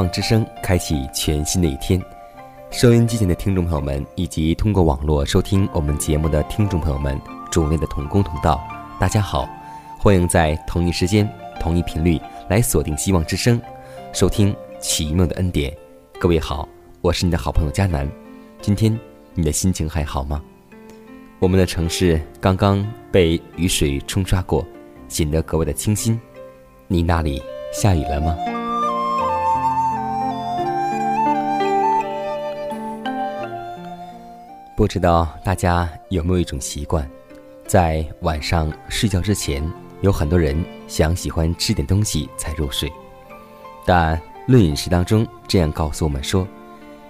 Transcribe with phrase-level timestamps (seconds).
[0.00, 2.02] 望之声开启全新的一天，
[2.70, 7.20] 收音机前的听众朋友们，以及通过网络收听我们节目的听众朋友们，
[7.50, 8.58] 主内的同工同道，
[8.98, 9.46] 大家好，
[9.98, 13.60] 欢迎在同一时间、同一频率来锁定希望之声，
[14.14, 15.70] 收听奇妙的恩典。
[16.18, 16.66] 各位好，
[17.02, 18.10] 我是你的好朋友佳楠。
[18.62, 18.98] 今天
[19.34, 20.42] 你的心情还好吗？
[21.40, 24.66] 我们的城市刚刚被雨水冲刷过，
[25.08, 26.18] 显得格外的清新。
[26.88, 28.34] 你那里下雨了吗？
[34.80, 37.06] 不知道大家有没有一种习惯，
[37.66, 39.62] 在晚上睡觉之前，
[40.00, 40.56] 有很多人
[40.88, 42.90] 想喜欢吃点东西才入睡。
[43.84, 46.48] 但《论饮食》当中这样告诉我们说，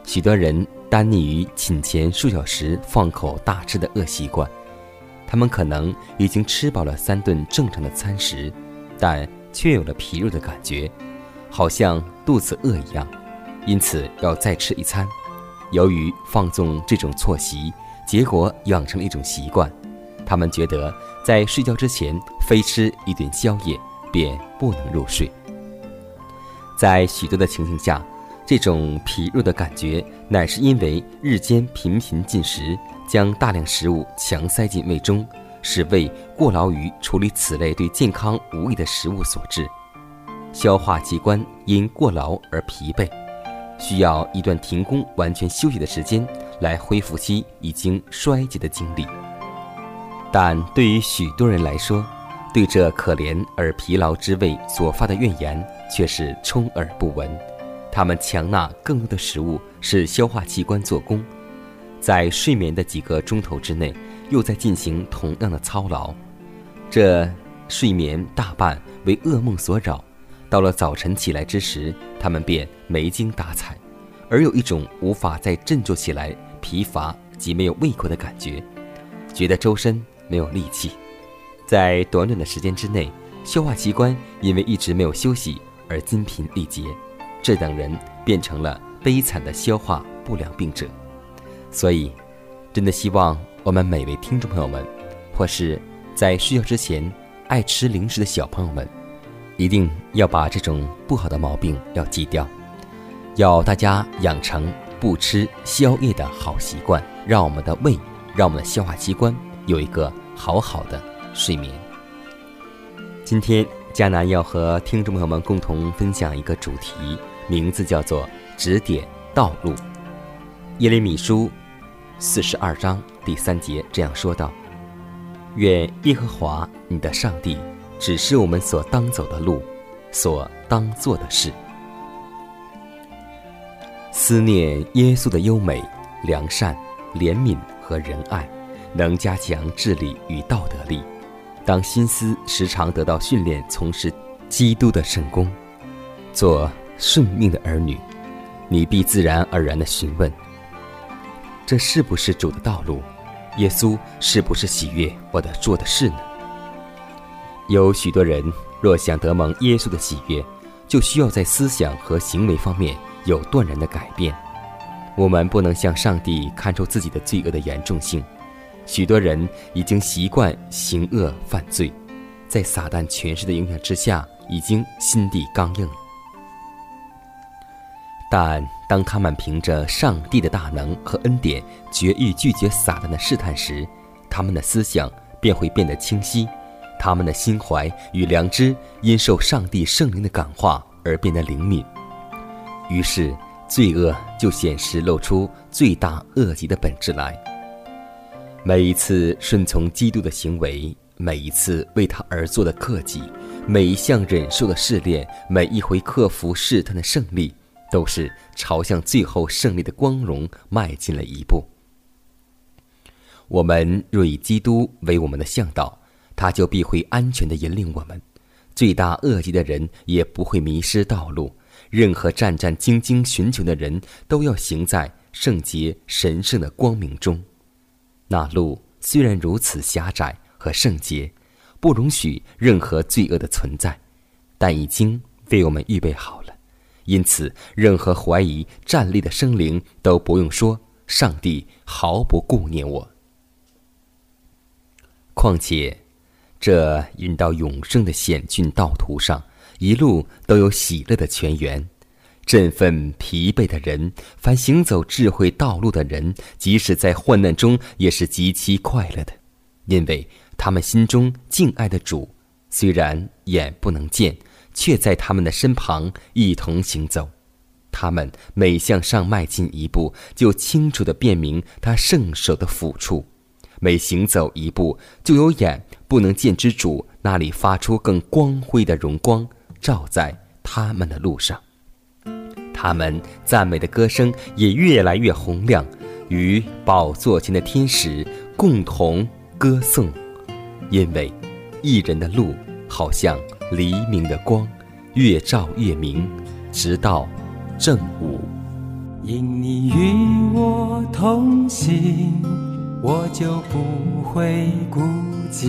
[0.03, 4.51] 许多人耽溺于寝前数小时放口大吃的恶习惯，
[5.25, 8.53] 他们可能已经吃饱了三顿正常的餐食，
[8.99, 10.91] 但却有了疲弱的感觉，
[11.49, 13.07] 好像肚子饿一样，
[13.65, 15.07] 因此要再吃一餐。
[15.71, 17.73] 由于放纵这种错习，
[18.07, 19.71] 结果养成了一种习惯，
[20.27, 20.93] 他们觉得
[21.25, 23.79] 在睡觉之前非吃一顿宵夜
[24.13, 25.31] 便不能入睡。
[26.77, 28.03] 在许多的情形下，
[28.47, 32.77] 这种疲弱的感觉乃是因为日间频频进食，
[33.09, 35.27] 将大量食物强塞进胃中，
[35.63, 39.69] 使胃过劳于处理此类对健康无益的食物所致，
[40.53, 43.09] 消化器官因过劳而疲惫。
[43.81, 46.25] 需要一段停工、完全休息的时间
[46.61, 49.07] 来恢复其已经衰竭的精力，
[50.31, 52.05] 但对于许多人来说，
[52.53, 57.31] 对这可怜而疲劳之胃所发的怨言却是充耳不闻。
[57.91, 61.25] 他们强纳更多的食物，使消化器官做工，
[62.01, 63.93] 在睡眠的几个钟头之内，
[64.29, 66.15] 又在进行同样的操劳。
[66.89, 67.29] 这
[67.69, 70.05] 睡眠大半为噩梦所扰。
[70.49, 73.79] 到了早晨起来之时，他们便没精打采，
[74.29, 78.61] 而有一种无法再振作起来、疲乏及没有胃口的感觉，
[79.33, 80.91] 觉得周身没有力气。
[81.67, 83.09] 在短短的时间之内，
[83.45, 86.83] 消化器官因为一直没有休息而精疲力竭，
[87.41, 90.89] 这等人变成了悲惨的消化不良病者。
[91.71, 92.11] 所以，
[92.73, 94.85] 真的希望我们每位听众朋友们，
[95.33, 95.81] 或是
[96.17, 97.09] 在睡觉之前
[97.47, 98.89] 爱吃零食的小朋友们。
[99.57, 102.49] 一定要把这种不好的毛病要戒掉，
[103.41, 104.71] 要大家养成
[105.01, 107.99] 不吃宵夜的好习惯，让我们的胃，
[108.37, 109.35] 让我们的消化器官
[109.65, 111.03] 有一个好好的
[111.33, 111.73] 睡眠。
[113.25, 117.19] 今天迦南要和听众朋友们共同分享一个主题，
[117.49, 119.73] 名字叫做“指点道路”。
[120.81, 121.51] 耶利米书
[122.19, 124.53] 四十二章第三节这样说道
[125.57, 127.57] ：“愿耶和华你的上帝。”
[127.99, 129.63] 只是我们所当走的路，
[130.13, 131.51] 所当做的事。
[134.31, 135.83] 思念耶稣的优美、
[136.23, 136.73] 良善、
[137.17, 138.49] 怜悯和仁爱，
[138.93, 141.03] 能加强智力与道德力。
[141.67, 144.15] 当心思时常得到训练，从事
[144.49, 145.51] 基督的圣功，
[146.33, 147.99] 做顺命的儿女，
[148.69, 150.33] 你必自然而然的询问：
[151.67, 153.03] 这是不是主的道路？
[153.57, 156.21] 耶稣是不是喜悦我的做的事呢？
[157.69, 158.41] 有许多人
[158.81, 160.41] 若想得蒙耶稣的喜悦，
[160.87, 164.35] 就需要在思想和行为方面有断然的改变。
[165.17, 168.25] 我们不能向上帝看出自己的罪恶的严重性。
[168.87, 171.93] 许多人已经习惯行恶犯罪，
[172.49, 175.89] 在撒旦权势的影响之下，已经心地刚硬，
[178.31, 181.63] 但当他们凭着上帝的大能和恩典，
[181.93, 183.87] 决意拒绝撒旦的试探时，
[184.29, 186.49] 他们的思想便会变得清晰，
[186.99, 191.85] 他们的心怀与良知因受上帝圣灵的感化而变得灵敏。
[192.91, 193.33] 于是，
[193.69, 197.41] 罪恶就显示露出罪大恶极的本质来。
[198.65, 203.23] 每一次顺从基督的行为，每一次为他而做的克己，
[203.65, 207.55] 每一项忍受的试炼，每一回克服试探的胜利，
[207.93, 211.65] 都是朝向最后胜利的光荣迈进了一步。
[213.47, 215.97] 我们若以基督为我们的向导，
[216.35, 218.21] 他就必会安全的引领我们，
[218.75, 221.55] 罪大恶极的人也不会迷失道路。
[221.91, 227.43] 任何战战兢兢寻求的人，都要行在圣洁神圣的光明中。
[228.29, 231.31] 那路虽然如此狭窄和圣洁，
[231.81, 233.99] 不容许任何罪恶的存在，
[234.57, 235.21] 但已经
[235.51, 236.55] 为我们预备好了。
[237.07, 240.79] 因此，任何怀疑站立的生灵都不用说
[241.09, 243.11] ：“上帝毫不顾念我。”
[245.35, 245.97] 况且，
[246.61, 249.43] 这引到永生的险峻道途上，
[249.81, 251.89] 一路都有喜乐的泉源。
[252.45, 259.33] 振奋疲惫的人，凡行走智慧道路的人，即使在患难中也是极其快乐的，
[259.87, 260.27] 因为
[260.59, 262.29] 他们心中敬爱的主，
[262.69, 264.37] 虽然眼不能见，
[264.75, 267.29] 却在他们的身旁一同行走。
[267.93, 273.25] 他们每向上迈进一步，就清楚地辨明他圣手的抚触；
[273.81, 279.47] 每行走一步，就有眼不能见之主那里发出更光辉的荣光，
[279.81, 281.59] 照在他们的路上。
[282.73, 285.85] 他们赞美的歌声也越来越洪亮，
[286.29, 289.27] 与宝座前的天使共同
[289.59, 290.11] 歌颂，
[290.89, 291.33] 因为
[291.83, 292.55] 一人的路
[292.89, 293.39] 好像
[293.73, 294.67] 黎明的光，
[295.15, 296.27] 越照越明，
[296.73, 297.29] 直到
[297.79, 298.41] 正午。
[299.23, 302.43] 因你与我同行，
[303.03, 305.01] 我就不会孤
[305.53, 305.69] 寂；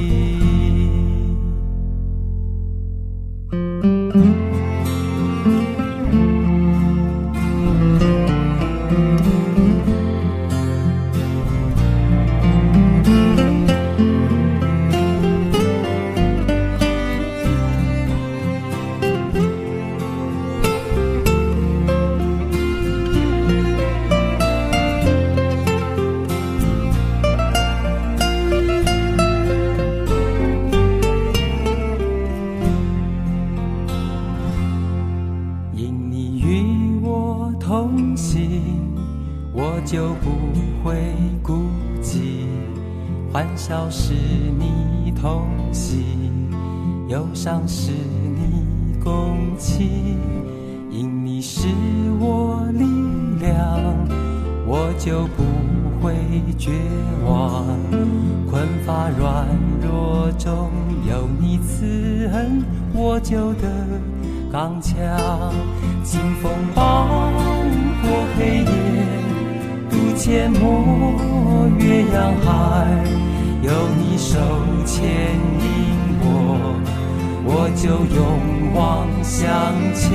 [41.51, 41.63] 孤
[42.01, 42.45] 寂，
[43.29, 46.05] 欢笑是你同喜，
[47.09, 48.63] 忧伤是你
[49.03, 50.15] 共泣。
[50.89, 51.67] 因你是
[52.21, 52.85] 我力
[53.41, 53.57] 量，
[54.65, 55.43] 我就不
[56.01, 56.15] 会
[56.57, 56.71] 绝
[57.25, 57.65] 望。
[58.49, 59.45] 困乏软
[59.81, 60.69] 弱中
[61.05, 63.67] 有你慈恩，我就得
[64.49, 64.95] 刚强。
[66.01, 67.09] 清风伴
[68.03, 69.30] 过黑夜。
[70.21, 72.85] 阡陌越洋海，
[73.63, 74.37] 有你手
[74.85, 75.65] 牵引
[76.21, 76.77] 我，
[77.43, 79.49] 我就勇往向
[79.95, 80.11] 前。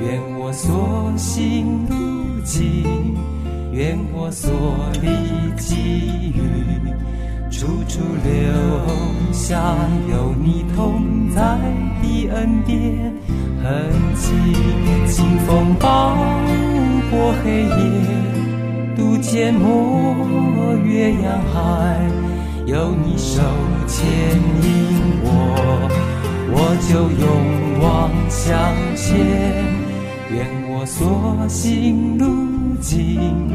[0.00, 3.16] 愿我所行路径，
[3.72, 4.52] 愿我所
[5.02, 5.08] 历
[5.56, 6.38] 际遇，
[7.50, 9.74] 处处留下
[10.08, 11.58] 有你同在。
[12.00, 13.12] 的恩典
[13.60, 14.30] 痕迹，
[15.10, 16.14] 清风抱
[17.10, 18.43] 过黑夜，
[18.96, 22.08] 渡阡陌越洋海，
[22.66, 23.42] 有你手
[23.86, 24.06] 牵
[24.62, 25.28] 引我，
[26.50, 26.56] 我
[26.88, 27.24] 就勇
[27.80, 28.52] 往向
[28.94, 29.04] 前。
[30.30, 33.48] 愿我所行路径，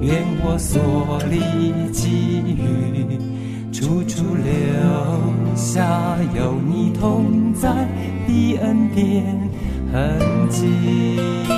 [0.00, 3.18] 愿我所历际遇。
[3.70, 7.68] 处处留下有你同在
[8.26, 9.24] 的恩典
[9.92, 11.57] 痕迹。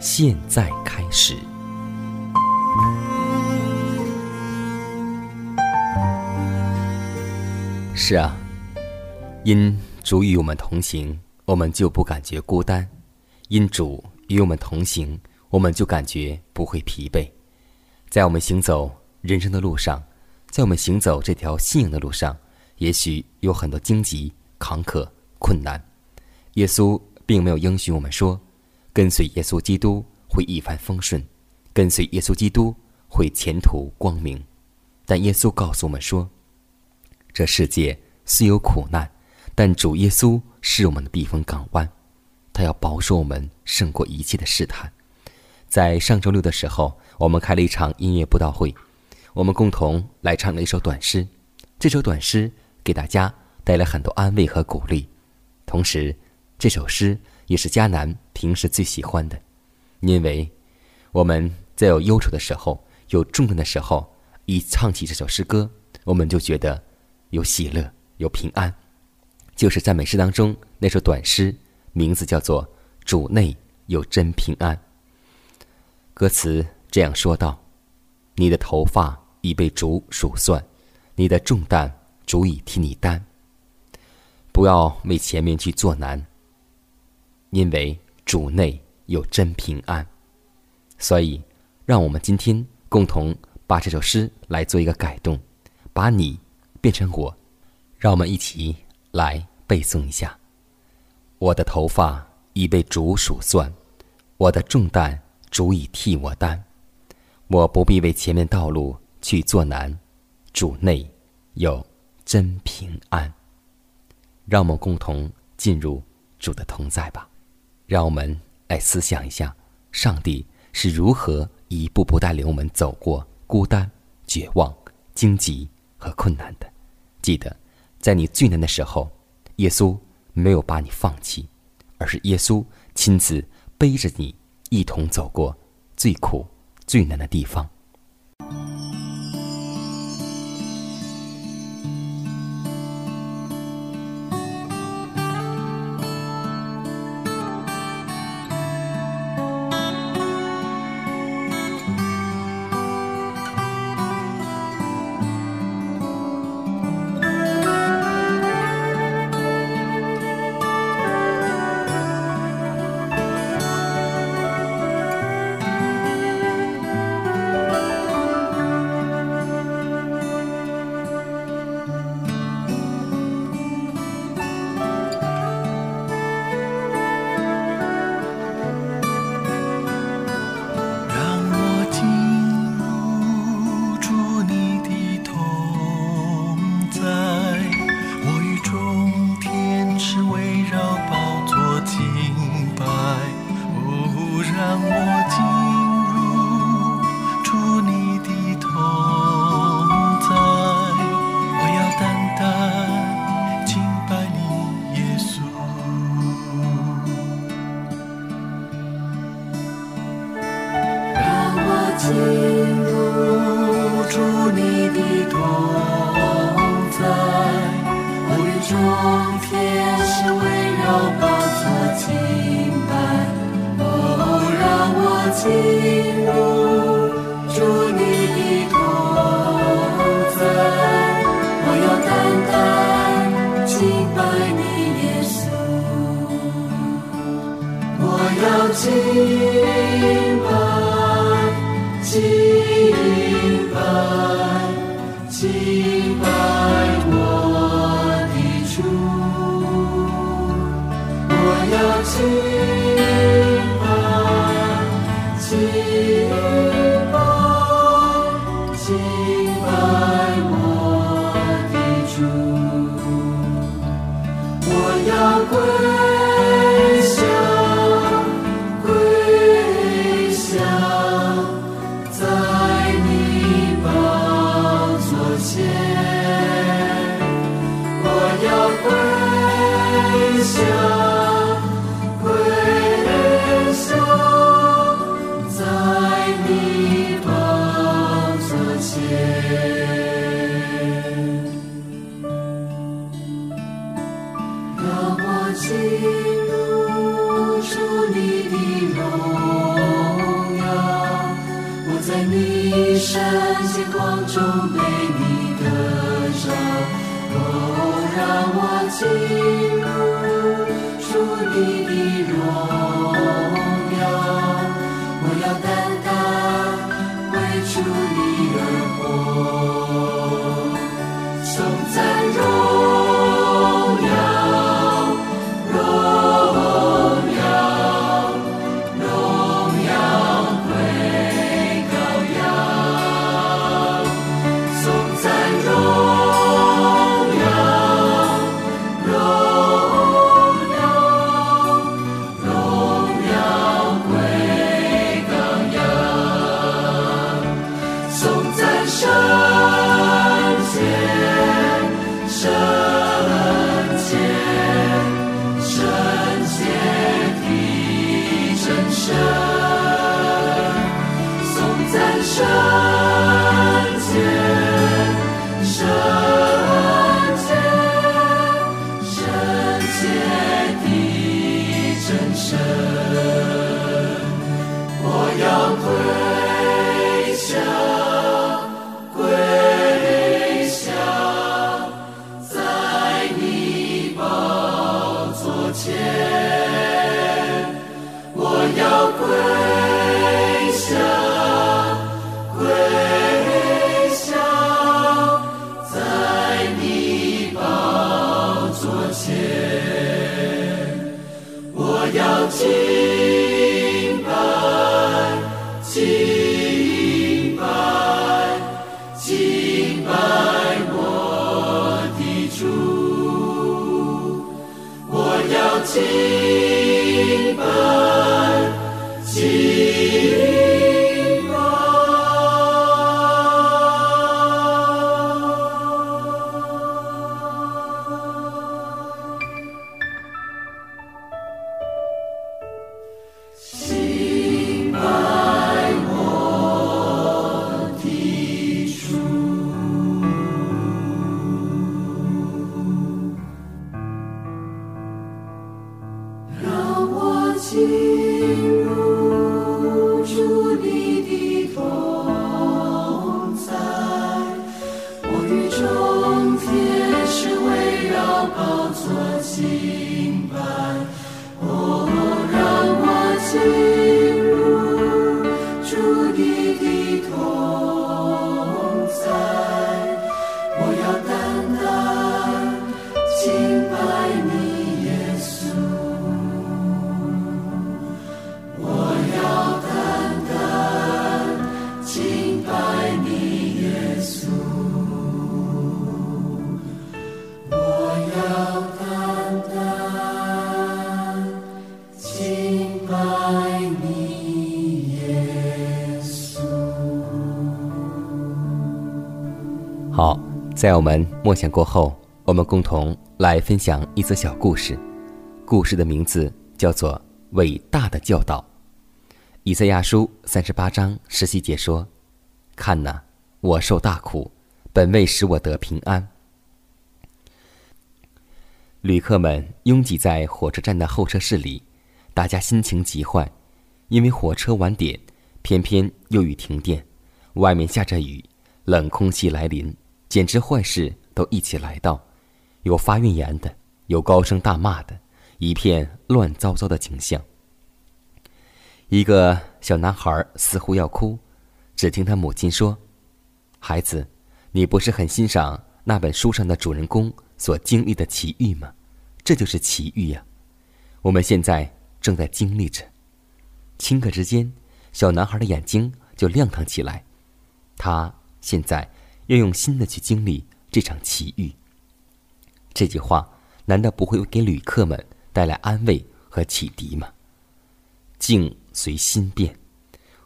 [0.00, 1.36] 现在开始。
[7.94, 8.34] 是啊，
[9.44, 12.82] 因主与我们同行，我们就不感觉孤单；
[13.48, 17.30] 因主与我们同行，我们就感觉不会疲惫。
[18.08, 18.90] 在我们行走
[19.20, 20.02] 人生的路上，
[20.48, 22.34] 在我们行走这条信仰的路上，
[22.78, 25.06] 也许有很多荆棘、坎坷、
[25.38, 25.78] 困难。
[26.54, 28.40] 耶稣并没有应许我们说。
[28.92, 31.24] 跟随耶稣基督会一帆风顺，
[31.72, 32.74] 跟随耶稣基督
[33.08, 34.42] 会前途光明。
[35.06, 36.28] 但耶稣告诉我们说
[37.32, 39.10] ：“这世界虽有苦难，
[39.54, 41.88] 但主耶稣是我们的避风港湾，
[42.52, 44.92] 他要保守我们胜过一切的试探。”
[45.68, 48.74] 在上周六的时候，我们开了一场音乐布道会，
[49.34, 51.26] 我们共同来唱了一首短诗。
[51.78, 52.50] 这首短诗
[52.82, 53.32] 给大家
[53.62, 55.08] 带来很多安慰和鼓励，
[55.64, 56.16] 同时
[56.58, 57.16] 这首诗。
[57.50, 59.36] 也是迦南平时最喜欢的，
[60.02, 60.48] 因为
[61.10, 64.08] 我们在有忧愁的时候、有重担的时候，
[64.44, 65.68] 一唱起这首诗歌，
[66.04, 66.80] 我们就觉得
[67.30, 68.72] 有喜乐、有平安。
[69.56, 71.52] 就是赞美诗当中那首短诗，
[71.92, 72.64] 名字叫做
[73.04, 74.76] 《主内有真平安》。
[76.14, 77.60] 歌词这样说道
[78.36, 80.64] ：“你的头发已被主数算，
[81.16, 81.92] 你的重担
[82.26, 83.20] 主已替你担，
[84.52, 86.24] 不要为前面去做难。”
[87.50, 90.06] 因为主内有真平安，
[90.98, 91.40] 所以
[91.84, 93.34] 让我们今天共同
[93.66, 95.38] 把这首诗来做一个改动，
[95.92, 96.38] 把你
[96.80, 97.36] 变成我，
[97.98, 98.76] 让我们一起
[99.10, 100.36] 来背诵一下。
[101.38, 103.72] 我的头发已被主数算，
[104.36, 106.62] 我的重担主已替我担，
[107.48, 109.98] 我不必为前面道路去做难，
[110.52, 111.08] 主内
[111.54, 111.84] 有
[112.24, 113.32] 真平安。
[114.46, 116.02] 让我们共同进入
[116.38, 117.28] 主的同在吧。
[117.90, 119.52] 让我们来思想一下，
[119.90, 123.90] 上帝是如何一步步带领我们走过孤单、
[124.28, 124.72] 绝望、
[125.12, 125.68] 荆棘
[125.98, 126.72] 和困难的。
[127.20, 127.56] 记得，
[127.98, 129.10] 在你最难的时候，
[129.56, 129.98] 耶稣
[130.32, 131.48] 没有把你放弃，
[131.98, 133.44] 而是耶稣亲自
[133.76, 134.32] 背着你
[134.68, 135.58] 一同走过
[135.96, 136.46] 最苦、
[136.86, 137.68] 最难的地方。
[245.40, 245.48] 敬
[246.20, 246.26] 拜
[247.06, 247.08] 我
[248.28, 248.36] 的
[248.68, 248.82] 主，
[251.30, 251.34] 我
[251.72, 252.79] 要敬。
[303.00, 303.18] 圣
[303.92, 304.36] 光中
[304.72, 304.78] 被
[305.18, 305.20] 你
[305.58, 305.64] 得
[306.38, 306.44] 着，
[307.32, 307.34] 哦，
[308.14, 308.18] 让
[308.52, 308.58] 我
[308.92, 308.98] 进
[309.80, 309.86] 入
[311.00, 311.10] 主
[311.50, 311.90] 你的
[312.28, 312.30] 荣
[313.98, 314.00] 耀。
[315.22, 315.66] 我要单
[316.04, 316.08] 单
[317.32, 317.34] 为
[317.72, 317.74] 主
[318.14, 318.18] 你
[318.54, 318.58] 而
[318.98, 319.00] 活，
[321.42, 321.50] 颂
[321.94, 321.96] 赞
[322.36, 322.69] 荣。
[459.90, 460.56] 明白，
[461.60, 462.08] 哦，
[462.52, 462.58] 让
[463.02, 463.04] 我
[463.50, 464.09] 记。
[500.80, 504.98] 在我们默想过后，我们共同来分享一则小故事。
[505.66, 507.12] 故事的名字叫做
[507.50, 508.64] 《伟大的教导》。
[509.62, 512.08] 以赛亚书三十八章十七节说
[512.76, 513.22] ：“看哪，
[513.60, 514.50] 我受大苦，
[514.90, 516.26] 本为使我得平安。”
[519.02, 521.82] 旅客们拥挤在火车站的候车室里，
[522.32, 523.46] 大家心情极坏，
[524.08, 525.20] 因为火车晚点，
[525.60, 527.04] 偏偏又遇停电，
[527.52, 528.42] 外面下着雨，
[528.86, 529.94] 冷空气来临。
[530.30, 532.24] 简直坏事都一起来到，
[532.84, 535.18] 有发怨言的，有高声大骂的，
[535.58, 537.42] 一片乱糟糟的景象。
[539.08, 541.36] 一个小男孩似乎要哭，
[541.96, 542.96] 只听他母亲说
[543.80, 544.24] ：“孩子，
[544.70, 548.94] 你不是很欣赏那本书上的主人公所经历的奇遇吗？
[549.42, 550.40] 这就是奇遇呀！
[551.22, 553.04] 我们现在正在经历着。
[553.98, 554.72] 顷刻之间，
[555.12, 557.24] 小男孩的眼睛就亮堂起来。
[557.96, 559.10] 他现在
[559.50, 561.72] 要用心的去经历这场奇遇。
[562.94, 563.48] 这句话
[563.84, 567.28] 难道不会给旅客们带来安慰和启迪吗？
[568.38, 569.76] 境随心变。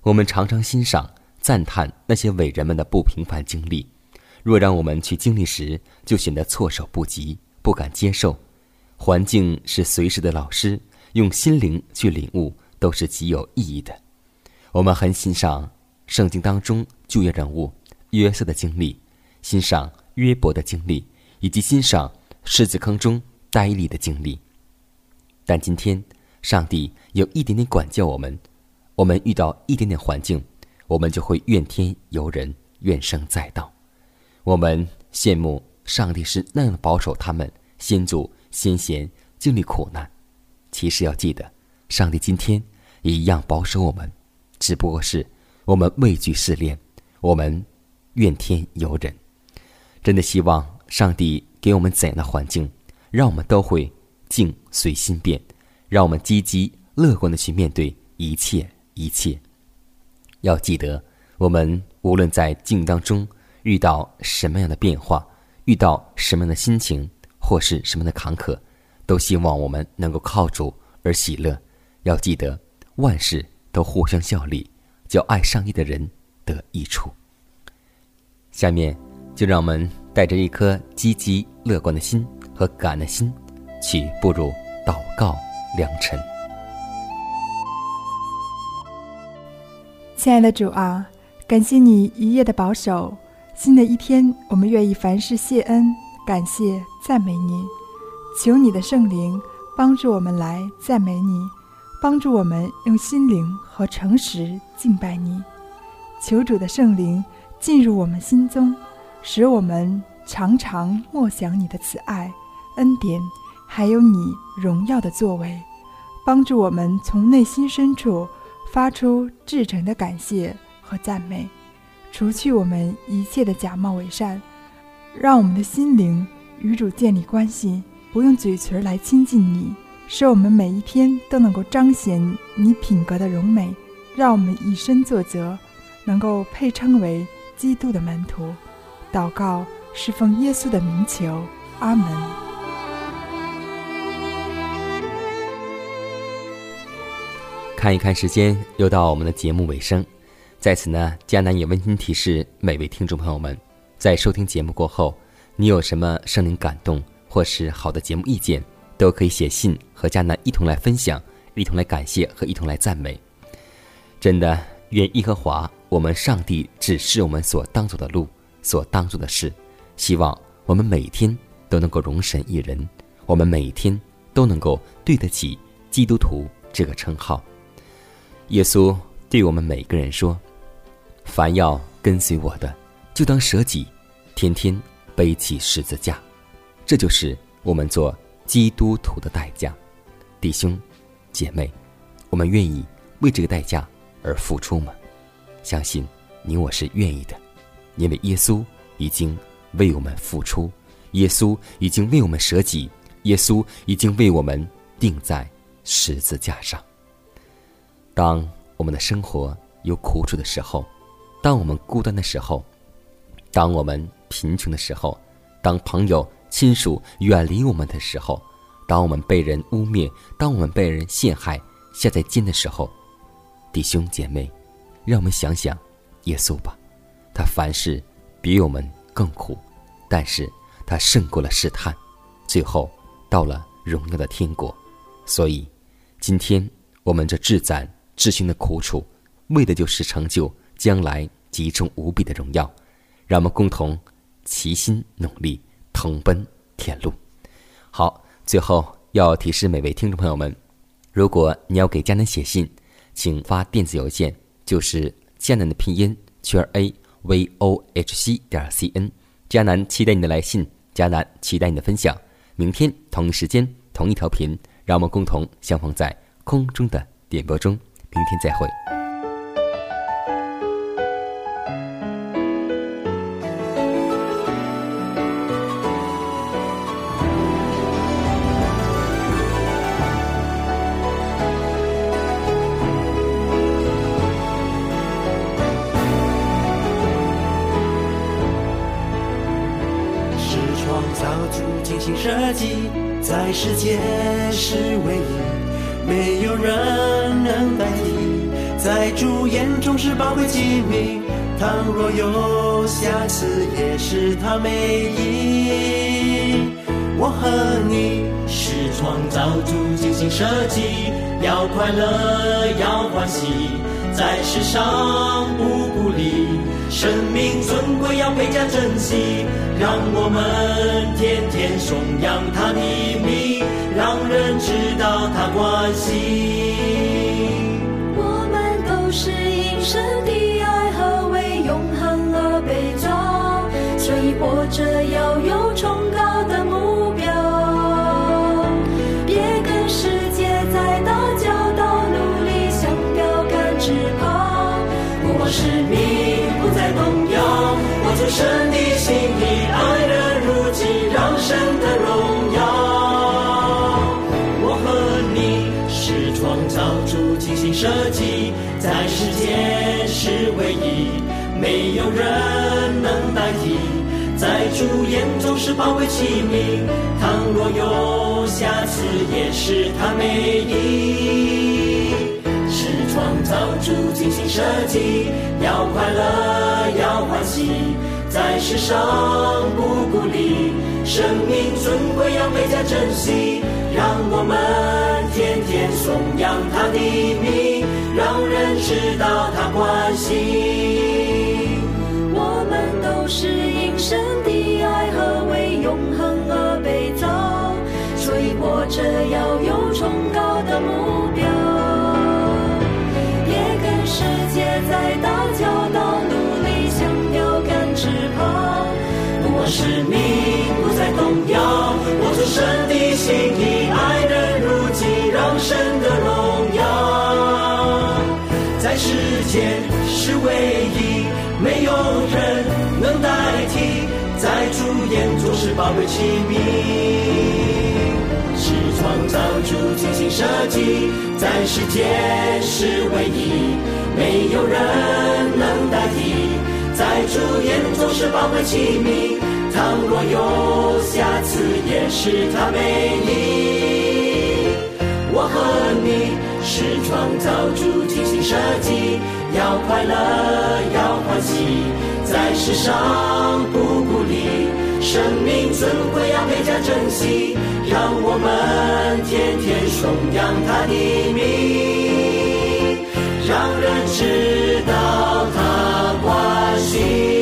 [0.03, 3.87] 我们常常欣赏、赞叹那些伟人们的不平凡经历，
[4.43, 8.35] 若让我们去经历时，就显得措手不及，不敢接受。
[8.97, 10.81] 环境是随时的老师，
[11.13, 12.55] 用心灵去领悟。
[12.81, 13.99] 都是极有意义的。
[14.71, 15.71] 我们很欣赏
[16.07, 17.73] 圣经当中旧约人物
[18.17, 18.99] 约瑟的经历，
[19.43, 21.07] 欣赏约伯的经历，
[21.41, 22.13] 以及欣赏
[22.45, 24.39] 狮子坑中呆立的经历。
[25.45, 26.03] 但今天，
[26.43, 28.39] 上帝有一点点管教我们，
[28.95, 30.43] 我们遇到一点点环境，
[30.87, 33.73] 我们就会怨天尤人，怨声载道。
[34.43, 40.11] 我们羡慕上帝是那样的保守他们先祖先贤经历苦难，
[40.71, 41.51] 其实要记得，
[41.89, 42.63] 上帝今天。
[43.03, 44.11] 也一样保守我们，
[44.59, 45.27] 只不过是
[45.67, 46.79] 我们畏惧试炼，
[47.21, 47.63] 我们
[48.15, 49.15] 怨天尤人。
[50.03, 52.71] 真的希望上帝给我们怎样的环境，
[53.11, 53.91] 让我们都会
[54.29, 55.41] 静随心变，
[55.89, 59.39] 让我们积极乐观的去面对一切一切。
[60.41, 61.03] 要记得，
[61.39, 63.27] 我们无论在境当中
[63.63, 65.27] 遇到什么样的变化，
[65.65, 68.59] 遇到什么样的心情，或是什么样的坎坷，
[69.07, 70.73] 都希望我们能够靠主
[71.03, 71.59] 而喜乐。
[72.03, 72.59] 要记得。
[72.99, 74.71] 万事都互相效力，
[75.09, 76.09] 叫爱上帝的人
[76.45, 77.11] 得益处。
[78.55, 78.97] 下面，
[79.35, 83.33] 就让我们带着一颗积极乐观的心和感恩的心，
[83.83, 84.53] 去步入
[84.87, 85.35] 祷告
[85.77, 86.17] 良辰。
[90.17, 91.05] 亲爱的主啊，
[91.49, 93.13] 感谢你一夜的保守。
[93.57, 95.93] 新的一天，我们愿意凡事谢恩，
[96.25, 97.65] 感谢赞美你，
[98.41, 99.37] 求你的圣灵
[99.77, 101.41] 帮助我们来赞美你。
[102.01, 105.43] 帮助我们用心灵和诚实敬拜你，
[106.23, 107.25] 求主的圣灵
[107.61, 108.75] 进入我们心中，
[109.23, 112.33] 使我们常常默想你的慈爱、
[112.77, 113.21] 恩典，
[113.67, 115.61] 还有你荣耀的作为，
[116.27, 118.29] 帮助我们从内心深处
[118.73, 121.49] 发出至诚的感谢和赞美，
[122.13, 124.41] 除去我们一切的假冒伪善，
[125.19, 126.27] 让我们的心灵
[126.61, 129.75] 与主建立关系，不用嘴唇来亲近你。
[130.07, 132.21] 使我们每一天都能够彰显
[132.57, 133.75] 你品格的荣美，
[134.15, 135.59] 让我们以身作则，
[136.05, 138.55] 能够配称为基督的门徒。
[139.13, 139.65] 祷告
[139.95, 141.43] 是奉耶稣的名求，
[141.79, 142.07] 阿门。
[147.77, 150.05] 看一看时间，又到我们的节目尾声，
[150.59, 153.57] 在此呢，迦南也温馨提示每位听众朋友们，
[153.99, 155.15] 在收听节目过后，
[155.55, 158.63] 你有什么圣灵感动或是好的节目意见？
[158.97, 161.21] 都可以写信和迦南一同来分享，
[161.55, 163.21] 一同来感谢和一同来赞美。
[164.19, 164.59] 真的，
[164.91, 168.29] 愿耶和华我们上帝指示我们所当走的路，
[168.63, 169.53] 所当做的事。
[169.97, 171.37] 希望我们每天
[171.69, 172.89] 都能够容神一人，
[173.27, 173.99] 我们每天
[174.33, 175.59] 都能够对得起
[175.91, 177.43] 基督徒这个称号。
[178.49, 178.97] 耶稣
[179.29, 180.39] 对我们每个人说
[181.25, 182.75] ：“凡要跟随我的，
[183.15, 183.87] 就当舍己，
[184.35, 184.79] 天天
[185.15, 186.21] 背起十字架。”
[186.85, 188.17] 这就是我们做。
[188.47, 189.75] 基督徒的代价，
[190.39, 190.79] 弟兄
[191.33, 191.73] 姐妹，
[192.29, 192.85] 我们愿意
[193.21, 193.89] 为这个代价
[194.23, 194.93] 而付出吗？
[195.65, 196.07] 相信
[196.45, 197.35] 你我是愿意的，
[197.97, 198.65] 因为耶稣
[198.99, 199.37] 已经
[199.73, 200.71] 为我们付出，
[201.13, 202.89] 耶稣已经为我们舍己，
[203.25, 204.65] 耶稣已经为我们
[205.01, 205.45] 钉在
[205.83, 206.81] 十字架上。
[208.15, 210.85] 当我们的生活有苦楚的时候，
[211.43, 212.65] 当我们孤单的时候，
[213.51, 215.19] 当我们贫穷的时候，
[215.61, 216.25] 当朋友。
[216.51, 218.41] 亲属远离我们的时候，
[218.87, 221.61] 当我们被人污蔑，当我们被人陷害、
[221.93, 222.89] 下在监的时候，
[223.73, 224.49] 弟兄姐妹，
[225.05, 225.77] 让我们想想
[226.25, 226.77] 耶稣吧。
[227.35, 228.03] 他凡事
[228.41, 229.59] 比我们更苦，
[230.09, 230.51] 但是
[230.87, 231.95] 他胜过了试探，
[232.47, 232.91] 最后
[233.29, 234.77] 到了荣耀的天国。
[235.27, 235.69] 所以，
[236.21, 236.69] 今天
[237.03, 239.05] 我们这至赞至勋的苦楚，
[239.49, 242.71] 为的就是成就将来极重无比的荣耀。
[243.27, 243.99] 让我们共同
[244.45, 245.61] 齐心努力。
[245.97, 246.45] 同奔
[246.77, 247.13] 天路。
[247.89, 250.55] 好，最后要提示每位听众朋友们，
[251.13, 252.69] 如果你要给佳南写信，
[253.15, 259.11] 请发电子邮件，就是佳南的拼音圈 a v o h c 点 c n。
[259.49, 262.17] 佳南期待你的来信，佳南期待你的分享。
[262.57, 267.73] 明天同一时间同一条频，让我们共同相逢在空中的点播中。
[268.11, 269.04] 明天再会。
[304.45, 306.69] 他美意。
[307.17, 307.49] 我和
[307.89, 310.83] 你是创造主精心设计，
[311.41, 313.47] 要快乐，要欢喜，
[314.13, 316.47] 在世上不孤立，
[316.91, 319.47] 生命尊贵要倍加珍惜，
[319.81, 322.81] 让我们天天颂扬他的
[323.25, 323.65] 名，
[323.97, 326.64] 让人知道他关心。
[334.71, 337.25] 着要有崇高的目标。
[339.27, 344.23] 别跟世界在打交道，努力向标杆直跑。
[345.23, 345.97] 不光使命
[346.61, 347.01] 不再动
[347.31, 347.37] 摇，
[348.03, 350.13] 活出神的心意，爱人
[350.47, 352.09] 如己，让神的荣
[352.55, 352.59] 耀。
[354.67, 354.87] 我和
[355.35, 355.39] 你
[355.89, 358.53] 是创造主精心设计。
[358.79, 361.09] 在世间是唯一，
[361.59, 362.23] 没有人
[365.57, 366.87] 是宝贵器皿，
[367.21, 372.15] 倘若有瑕疵，也是他美意。
[372.71, 375.29] 是创造主精心设计，
[375.63, 377.71] 要快乐，要欢喜，
[378.29, 378.99] 在世上
[379.77, 380.73] 不孤立，
[381.05, 383.63] 生命尊贵要倍加珍惜。
[383.97, 384.59] 让我们
[385.33, 387.87] 天天颂扬他的名，
[388.17, 391.79] 让人知道他关心。
[392.35, 394.51] 我们都是因神的
[398.85, 401.43] 活着要有崇高的目标。
[403.49, 405.27] 也跟世界在打
[405.59, 408.39] 交道，努力向标杆直跑。
[409.43, 410.13] 不忘使命，
[410.83, 411.57] 不再动摇，
[412.21, 413.89] 我出神的心意。
[413.89, 415.01] 爱人如己，
[415.33, 416.29] 让神的荣
[416.77, 416.83] 耀，
[418.81, 419.09] 在世
[419.49, 420.53] 间是唯
[420.93, 421.25] 一，
[421.63, 421.91] 没有
[422.29, 422.37] 人
[423.01, 423.31] 能代
[423.73, 424.05] 替。
[424.37, 426.21] 在主眼中是宝贵器
[426.51, 426.53] 皿，
[430.45, 431.11] 设计。
[431.39, 433.77] 在世间是唯一，
[434.17, 434.79] 没有人
[435.59, 436.19] 能代替。
[436.95, 439.41] 在主眼中是宝贵器皿，
[439.73, 443.29] 倘若有瑕疵，也是他美意。
[445.33, 445.55] 我和
[446.05, 449.19] 你是创造主精心设计，
[449.57, 450.15] 要快乐，
[450.95, 451.53] 要欢喜，
[452.25, 452.95] 在世上
[453.73, 454.04] 不，
[455.05, 457.55] 生命尊贵要倍加珍惜
[457.91, 460.95] 让我们天天颂扬他的
[461.35, 461.45] 名
[463.47, 467.34] 让人知道他关心。